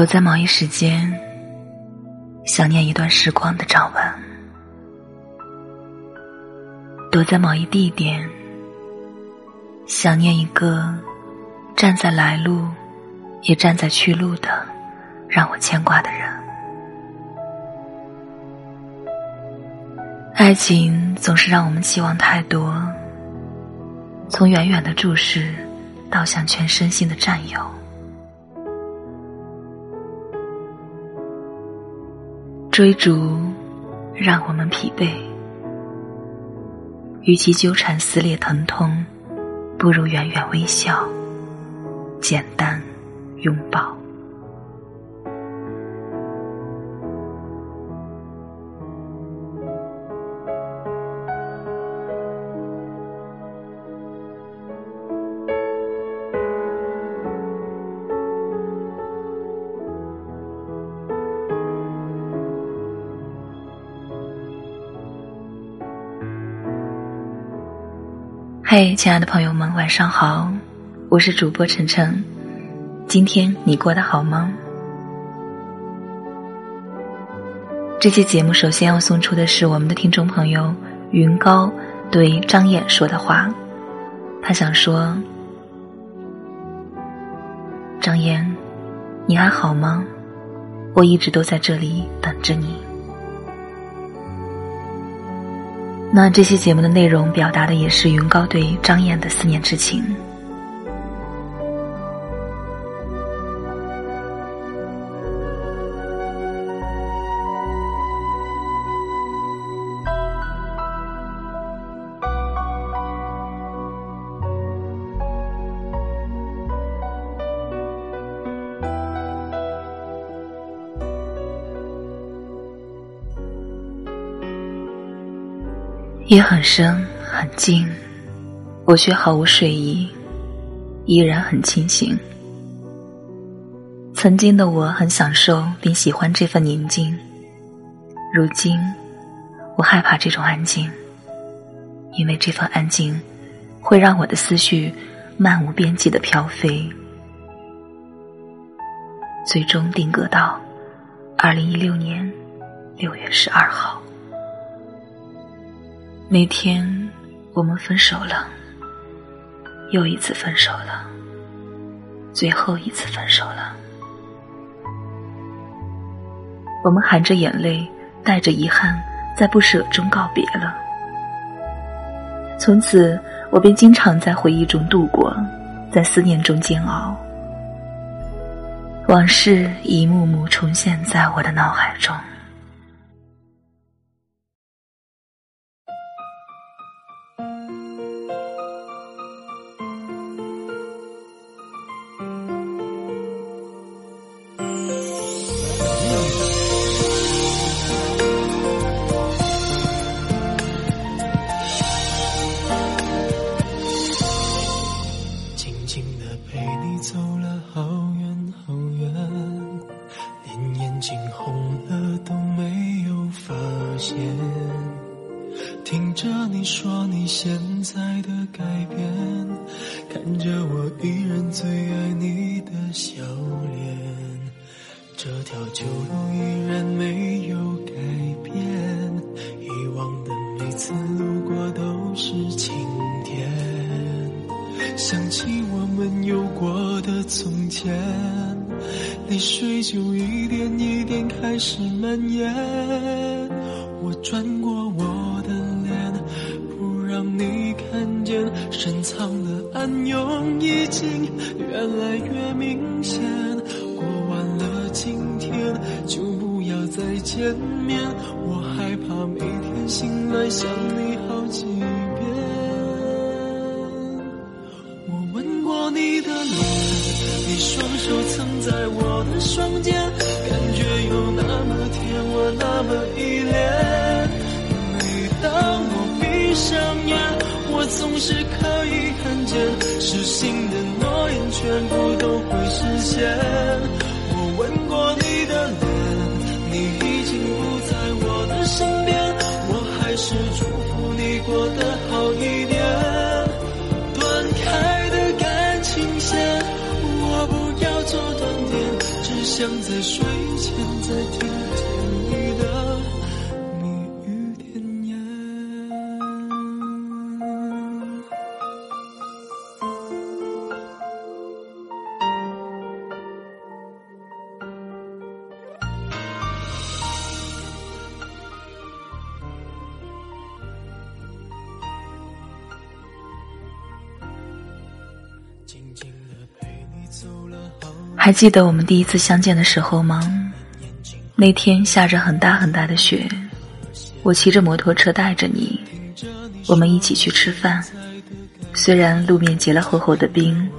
[0.00, 1.14] 躲在某一时间，
[2.46, 4.02] 想念一段时光的掌纹；
[7.12, 8.26] 躲在某一地点，
[9.86, 10.94] 想念一个
[11.76, 12.66] 站在来路，
[13.42, 14.48] 也站在去路的
[15.28, 16.20] 让我牵挂的人。
[20.34, 22.74] 爱情总是让我们期望太多，
[24.30, 25.54] 从远远的注视
[26.10, 27.60] 到向全身心的占有，
[32.80, 33.38] 追逐
[34.14, 35.06] 让我们疲惫。
[37.20, 39.04] 与其纠缠撕裂疼痛，
[39.78, 41.06] 不如远远微笑，
[42.22, 42.80] 简单
[43.42, 43.99] 拥抱。
[68.82, 70.50] 嘿，亲爱的朋友们，晚上好，
[71.10, 72.24] 我是主播晨晨。
[73.06, 74.50] 今天你过得好吗？
[78.00, 80.74] 这期节目首先要送出的是我们的听众朋友
[81.10, 81.70] 云高
[82.10, 83.52] 对张燕说的话。
[84.40, 85.14] 他想说
[88.00, 88.50] ：“张燕，
[89.26, 90.02] 你还好吗？
[90.94, 92.74] 我一直都在这里等着你。”
[96.12, 100.04] 那这期节目的内容表达的也是云高对张燕的思念之情。
[126.30, 127.84] 夜很深很静，
[128.84, 130.08] 我却毫无睡意，
[131.04, 132.16] 依然很清醒。
[134.14, 137.18] 曾经的我很享受并喜欢这份宁静，
[138.32, 138.78] 如今
[139.76, 140.88] 我害怕这种安静，
[142.12, 143.20] 因为这份安静
[143.80, 144.94] 会让我的思绪
[145.36, 146.88] 漫无边际的飘飞，
[149.44, 150.60] 最终定格到
[151.36, 152.32] 二零一六年
[152.96, 153.99] 六月十二号。
[156.32, 157.10] 那天，
[157.54, 158.46] 我们分手了，
[159.90, 161.04] 又一次分手了，
[162.32, 163.74] 最后一次分手了。
[166.84, 167.84] 我们含着眼泪，
[168.22, 168.96] 带着遗憾，
[169.36, 170.72] 在不舍中告别了。
[172.60, 173.20] 从此，
[173.50, 175.36] 我便经常在回忆中度过，
[175.90, 177.16] 在思念中煎熬，
[179.08, 182.14] 往事一幕幕重现在我的脑海中。
[257.30, 257.54] 见
[257.86, 257.96] 面，
[258.44, 260.66] 我害怕每天醒来想
[260.98, 261.86] 你好几遍。
[265.06, 266.58] 我吻过你的脸，
[267.46, 273.54] 你双手曾在我的双肩，感觉有那么甜，我那么依恋。
[274.98, 274.98] 每
[275.40, 275.50] 当
[275.86, 275.94] 我。
[276.20, 276.26] 闭
[276.56, 276.74] 上
[277.06, 277.16] 眼，
[277.70, 279.56] 我总是可以看见，
[280.00, 283.22] 失信的诺言全部都会实现。
[299.52, 300.24] 想在睡
[300.58, 301.40] 前再听
[301.74, 301.84] 见
[302.30, 302.49] 你
[328.30, 330.22] 还记得我们第一次相见的时候吗？
[331.34, 333.28] 那天下着很大很大的雪，
[334.22, 335.80] 我骑着摩托车带着你，
[336.68, 337.84] 我们一起去吃饭。
[338.72, 340.70] 虽然路面结了厚厚的冰，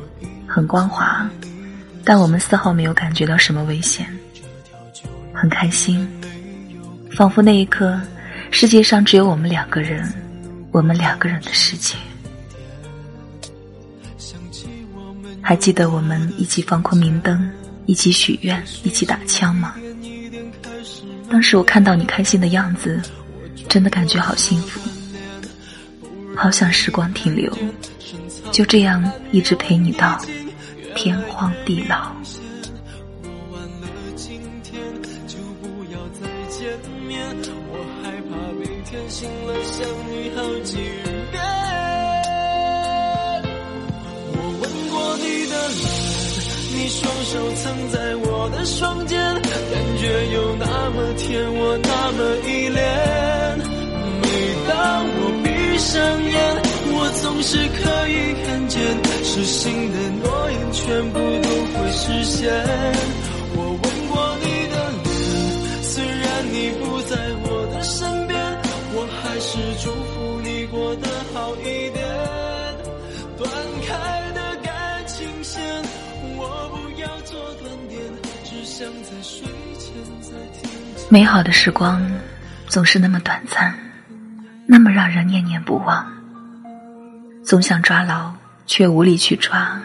[0.47, 1.29] 很光滑，
[2.05, 4.07] 但我们丝毫没有感觉到什么危险，
[5.33, 6.07] 很开心，
[7.11, 7.99] 仿佛那一刻
[8.49, 10.09] 世界上只有我们两个人，
[10.71, 11.97] 我们两个人的世界。
[15.41, 17.49] 还记得我们一起放孔明灯，
[17.85, 19.75] 一起许愿，一起打枪吗？
[21.29, 23.01] 当时我看到你开心的样子，
[23.67, 24.79] 真的感觉好幸福，
[26.35, 27.51] 好想时光停留，
[28.51, 30.19] 就这样一直陪你到
[30.95, 32.11] 天荒地老。
[47.91, 52.79] 在我的双肩，感觉有那么甜，我那么依恋。
[54.21, 54.27] 每
[54.67, 54.71] 当
[55.05, 55.47] 我闭
[55.77, 56.33] 上眼，
[56.93, 58.81] 我总是可以看见，
[59.23, 62.51] 失信的诺言全部都会实现。
[81.13, 82.09] 美好的时光
[82.69, 83.77] 总是那么短暂，
[84.65, 86.09] 那么让人念念不忘。
[87.43, 88.33] 总想抓牢，
[88.65, 89.77] 却无力去抓；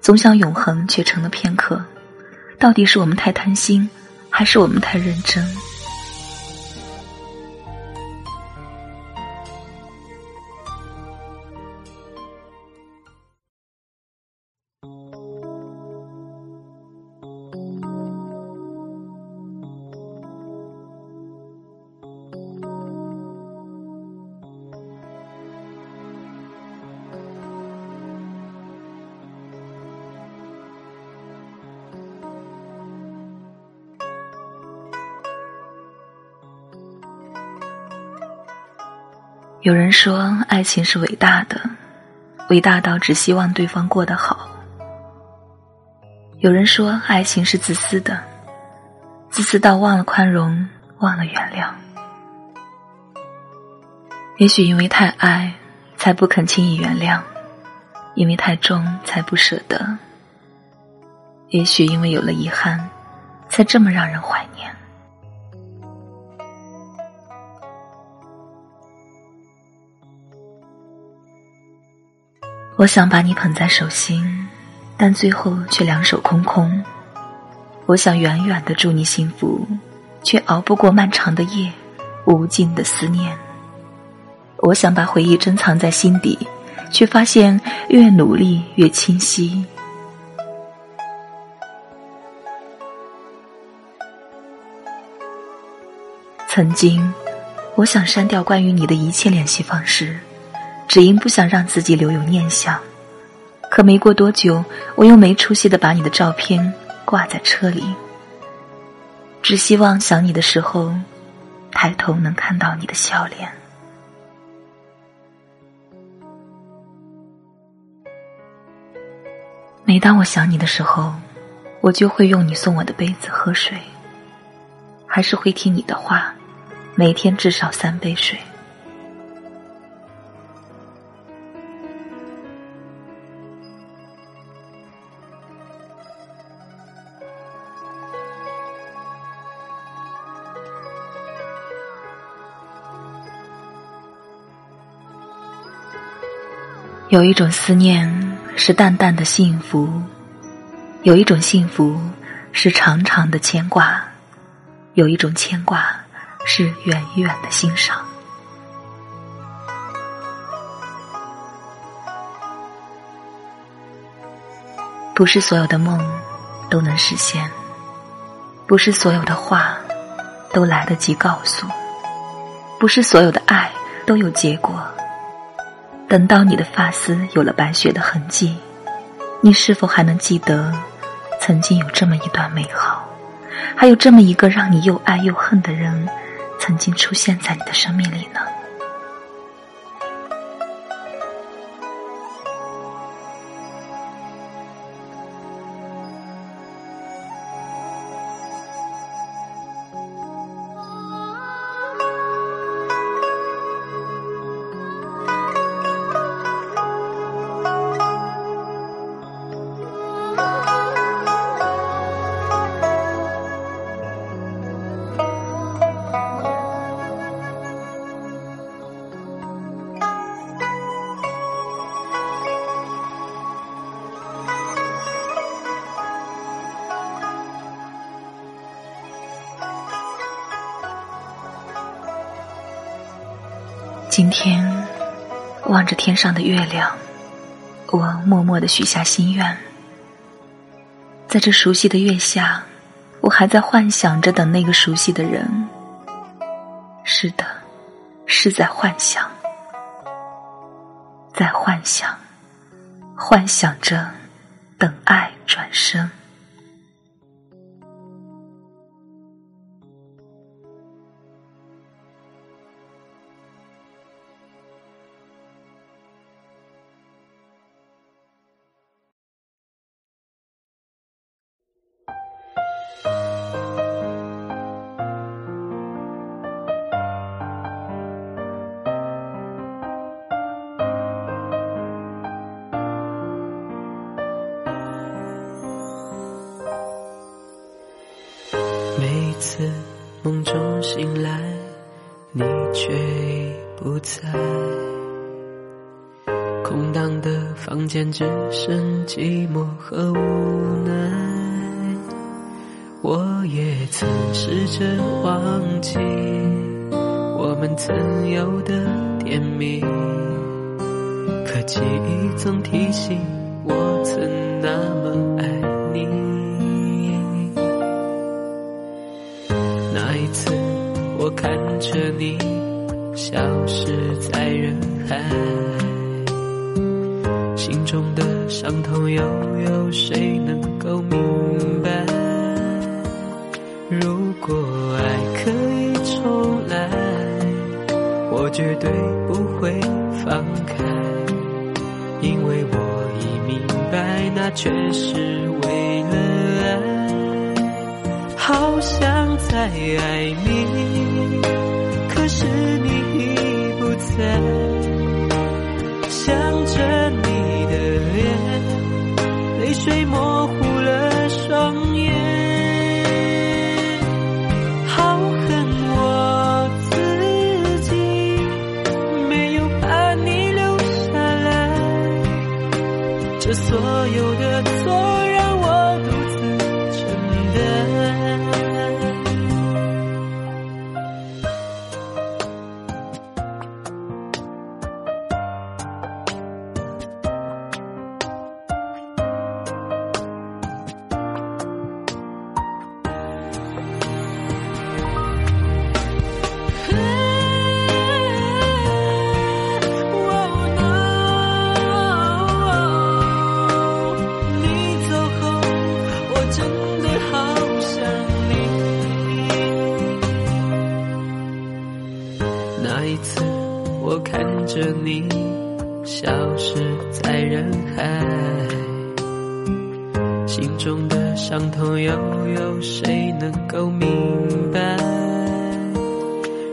[0.00, 1.84] 总想永恒，却成了片刻。
[2.58, 3.86] 到底是我们太贪心，
[4.30, 5.46] 还是我们太认真？
[39.62, 41.60] 有人说，爱情是伟大的，
[42.48, 44.48] 伟大到只希望对方过得好。
[46.38, 48.20] 有人说，爱情是自私的，
[49.30, 50.68] 自私到忘了宽容，
[50.98, 51.68] 忘了原谅。
[54.38, 55.54] 也许因为太爱，
[55.96, 57.20] 才不肯轻易原谅；
[58.16, 59.96] 因为太重，才不舍得。
[61.50, 62.90] 也许因为有了遗憾，
[63.48, 64.68] 才这么让人怀念。
[72.82, 74.48] 我想把你捧在手心，
[74.96, 76.82] 但最后却两手空空。
[77.86, 79.64] 我想远远的祝你幸福，
[80.24, 81.70] 却熬不过漫长的夜，
[82.24, 83.38] 无尽的思念。
[84.56, 86.36] 我想把回忆珍藏在心底，
[86.90, 89.64] 却发现越努力越清晰。
[96.48, 97.14] 曾经，
[97.76, 100.18] 我想删掉关于你的一切联系方式。
[100.92, 102.78] 只因不想让自己留有念想，
[103.70, 104.62] 可没过多久，
[104.94, 106.70] 我又没出息的把你的照片
[107.06, 107.82] 挂在车里。
[109.40, 110.94] 只希望想你的时候，
[111.70, 113.50] 抬头能看到你的笑脸。
[119.86, 121.14] 每当我想你的时候，
[121.80, 123.78] 我就会用你送我的杯子喝水，
[125.06, 126.34] 还是会听你的话，
[126.94, 128.38] 每天至少三杯水。
[147.12, 150.02] 有一种思念是淡淡的幸福，
[151.02, 152.00] 有一种幸福
[152.52, 154.02] 是长长的牵挂，
[154.94, 155.94] 有一种牵挂
[156.46, 158.02] 是远远的欣赏。
[165.14, 166.00] 不是所有的梦
[166.70, 167.50] 都能实现，
[168.66, 169.76] 不是所有的话
[170.54, 171.66] 都来得及告诉，
[172.80, 173.70] 不是所有的爱
[174.06, 174.82] 都有结果。
[176.12, 178.54] 等到你的发丝有了白雪的痕迹，
[179.40, 180.70] 你是否还能记得
[181.40, 183.08] 曾经有这么一段美好，
[183.74, 186.06] 还有这么一个让你又爱又恨的人，
[186.58, 188.40] 曾经出现在你的生命里呢？
[234.12, 234.62] 今天，
[235.68, 236.94] 望着天上的月亮，
[237.86, 239.56] 我默默的许下心愿。
[241.26, 242.62] 在这熟悉的月下，
[243.22, 245.66] 我还在幻想着等那个熟悉的人。
[247.04, 247.46] 是的，
[248.26, 249.26] 是在幻想，
[251.32, 252.14] 在幻想，
[253.16, 254.10] 幻想着
[254.76, 256.10] 等爱转身。
[290.24, 291.40] 梦中醒来，
[292.30, 294.22] 你却已不在。
[296.62, 300.92] 空荡的房间只剩寂寞和无奈。
[303.02, 304.84] 我也曾试着
[305.24, 305.98] 忘记
[307.36, 308.86] 我们曾有的
[309.24, 309.80] 甜蜜，
[311.44, 313.18] 可记忆总提醒
[313.64, 314.20] 我曾
[314.60, 314.70] 那
[319.94, 320.50] 那一次
[321.18, 322.38] 我看着你
[323.14, 324.74] 消失在人
[325.06, 325.22] 海，
[327.56, 329.22] 心中的伤痛又
[329.66, 331.90] 有谁能够明白？
[333.90, 334.56] 如果
[334.96, 335.02] 爱
[335.44, 336.88] 可以重来，
[338.30, 338.90] 我绝对
[339.28, 339.78] 不会
[340.24, 340.82] 放开，
[342.22, 342.76] 因为我
[343.20, 343.60] 已明
[343.92, 345.12] 白，那却是
[345.62, 346.16] 为了，
[348.44, 350.66] 好想再爱你。
[352.08, 353.36] 可是你已
[353.78, 354.18] 不在，
[356.08, 356.26] 想
[356.66, 357.26] 着你
[357.70, 357.74] 的
[358.12, 358.20] 脸，
[359.60, 360.41] 泪水模
[414.74, 415.28] 着你
[416.02, 418.24] 消失在人海，
[420.46, 422.10] 心中的伤痛又
[422.56, 424.08] 有谁能够明
[424.72, 424.96] 白？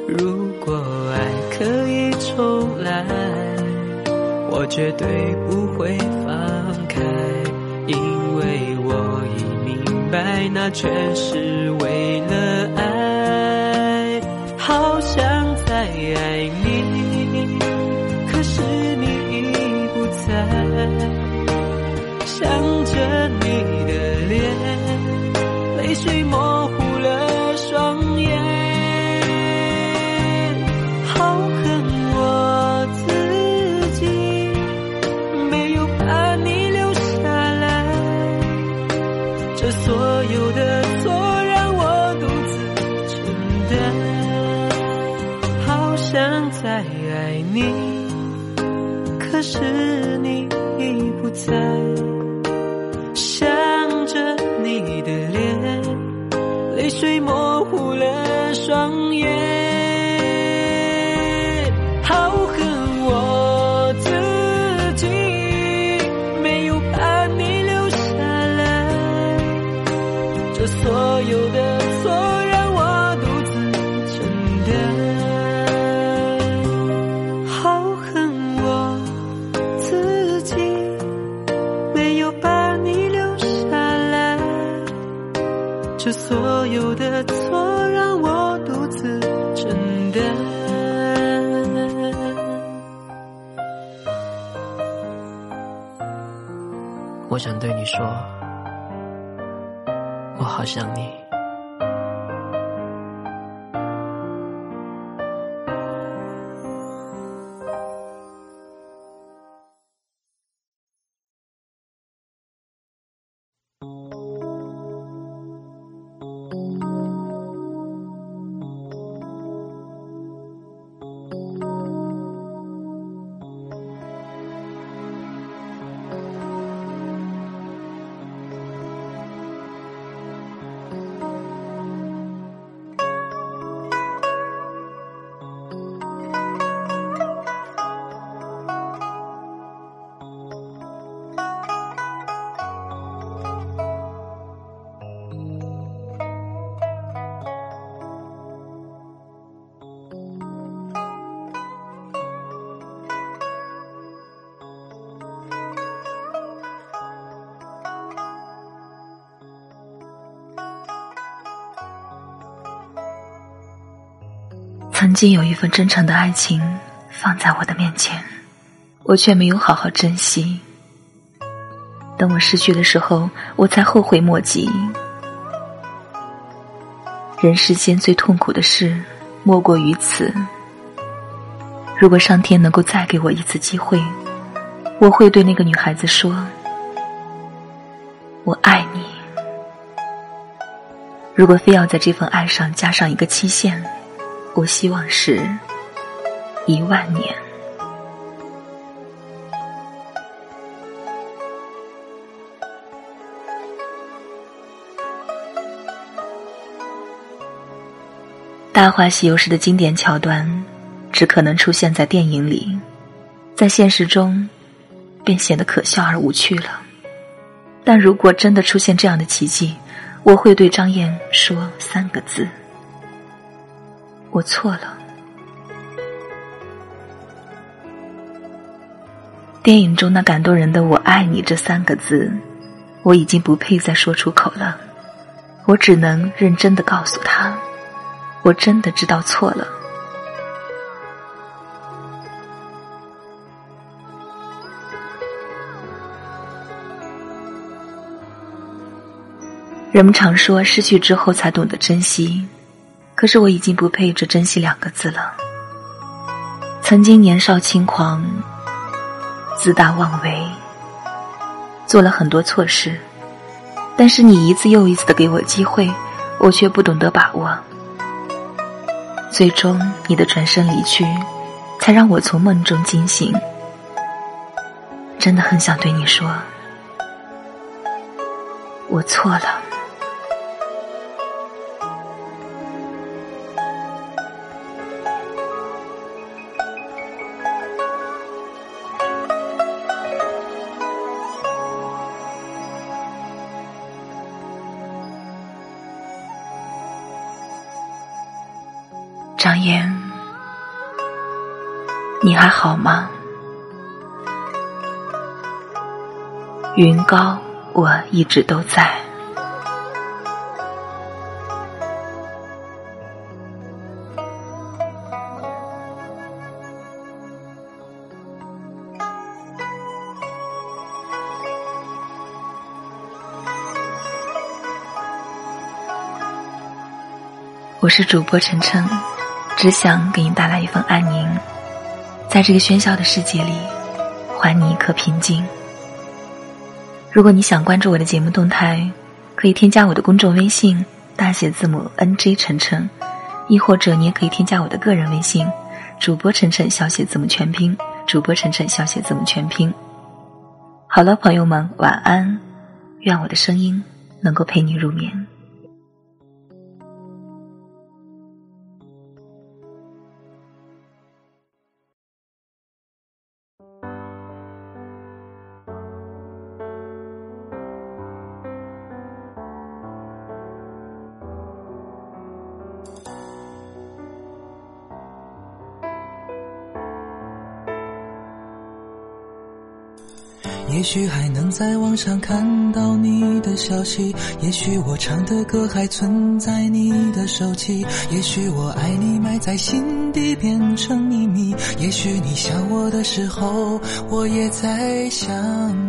[0.07, 1.19] 如果爱
[1.57, 3.05] 可以重来，
[4.49, 5.05] 我绝对
[5.49, 7.01] 不会放开，
[7.85, 7.97] 因
[8.37, 14.21] 为我已明白，那全是为了爱，
[14.57, 16.68] 好想再爱你。
[25.89, 28.29] 泪水模糊了双眼
[31.03, 33.01] 好恨我自
[33.99, 34.05] 己
[35.49, 37.23] 没有把你留下
[37.55, 37.83] 来
[39.55, 41.11] 这所有的错
[41.45, 42.53] 让我独自
[43.09, 43.17] 承
[43.71, 43.75] 担
[45.65, 47.63] 好想再爱你
[49.17, 52.08] 可是你已不在。
[54.69, 55.81] 你的脸，
[56.75, 59.27] 泪水模糊了双眼，
[62.03, 62.57] 好恨
[63.05, 64.09] 我自
[64.95, 65.07] 己
[66.43, 68.87] 没有把你留下来，
[70.53, 72.38] 这所有的错。
[97.29, 98.03] 我想对你说，
[100.39, 101.08] 我好想你。
[164.99, 166.61] 曾经有一份真诚的爱情
[167.09, 168.21] 放在我的面前，
[169.03, 170.59] 我却没有好好珍惜。
[172.17, 174.69] 等我失去的时候，我才后悔莫及。
[177.39, 178.93] 人世间最痛苦的事，
[179.43, 180.33] 莫过于此。
[181.97, 184.03] 如果上天能够再给我一次机会，
[184.99, 186.45] 我会对那个女孩子说
[188.43, 189.01] ：“我爱你。”
[191.33, 193.81] 如果非要在这份爱上加上一个期限，
[194.55, 195.41] 我希望是
[196.65, 197.23] 一万年。
[208.81, 210.63] 《大话西游》式的经典桥段，
[211.11, 212.77] 只可能出现在电影里，
[213.53, 214.47] 在现实中，
[215.25, 216.79] 便显得可笑而无趣了。
[217.83, 219.75] 但如果真的出现这样的奇迹，
[220.23, 222.47] 我会对张燕说三个字。
[224.39, 224.97] 我错了。
[229.61, 232.31] 电影中那感动人的“我爱你”这三个字，
[233.03, 234.77] 我已经不配再说出口了。
[235.65, 237.53] 我只能认真的告诉他，
[238.41, 239.67] 我真的知道错了。
[249.91, 252.47] 人们常说，失去之后才懂得珍惜。
[253.19, 255.33] 可是我已经不配这“珍惜”两个字了。
[256.81, 258.25] 曾经年少轻狂、
[259.57, 260.41] 自大妄为，
[261.85, 262.97] 做了很多错事，
[263.97, 265.91] 但是你一次又一次的给我机会，
[266.37, 267.53] 我却不懂得把握。
[269.29, 269.77] 最终
[270.07, 271.05] 你的转身离去，
[271.81, 273.35] 才让我从梦中惊醒。
[275.19, 276.25] 真的很想对你说，
[278.87, 279.68] 我错了。
[299.49, 299.91] 张燕，
[302.21, 303.09] 你还好吗？
[306.75, 307.35] 云高，
[307.73, 308.87] 我一直都在。
[327.79, 328.87] 我是主播晨晨。
[329.59, 331.27] 只想给你带来一份安宁，
[332.29, 333.51] 在这个喧嚣的世界里，
[334.39, 335.45] 还你一颗平静。
[337.11, 338.89] 如果你想关注我的节目动态，
[339.35, 340.85] 可以添加我的公众微信
[341.17, 342.89] 大写字母 N J 晨晨，
[343.49, 345.45] 亦或者你也可以添加我的个人微信
[345.99, 349.73] 主播晨晨小写字母全拼，主播晨晨小写字母全拼。
[350.87, 352.39] 好了，朋友们，晚安，
[353.01, 353.83] 愿我的声音
[354.21, 355.27] 能够陪你入眠。
[380.79, 393.77] 也许还能在网上看到你的消息，也许我唱的歌还存在你的手机，也许我爱你埋在心底变成秘密，也许你想我的时候，
[394.09, 395.27] 我也在想
[395.85, 395.88] 你。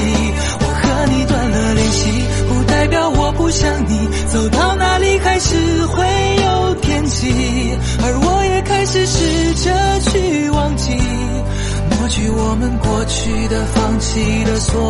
[2.81, 4.09] 代表我不想你。
[4.25, 6.03] 走到哪里还是会
[6.43, 10.95] 有天气，而我也开始试着去忘记，
[11.91, 14.89] 抹去我们过去的、放弃的所有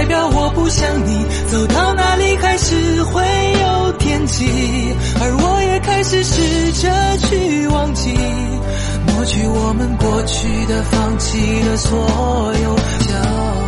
[0.00, 1.26] 代表我不想你。
[1.46, 3.22] 走到哪里还是会
[3.60, 4.46] 有惦记，
[5.20, 8.14] 而我也开始试着去忘记。
[9.08, 11.98] 抹去我们过去的、放弃的所
[12.62, 13.59] 有交。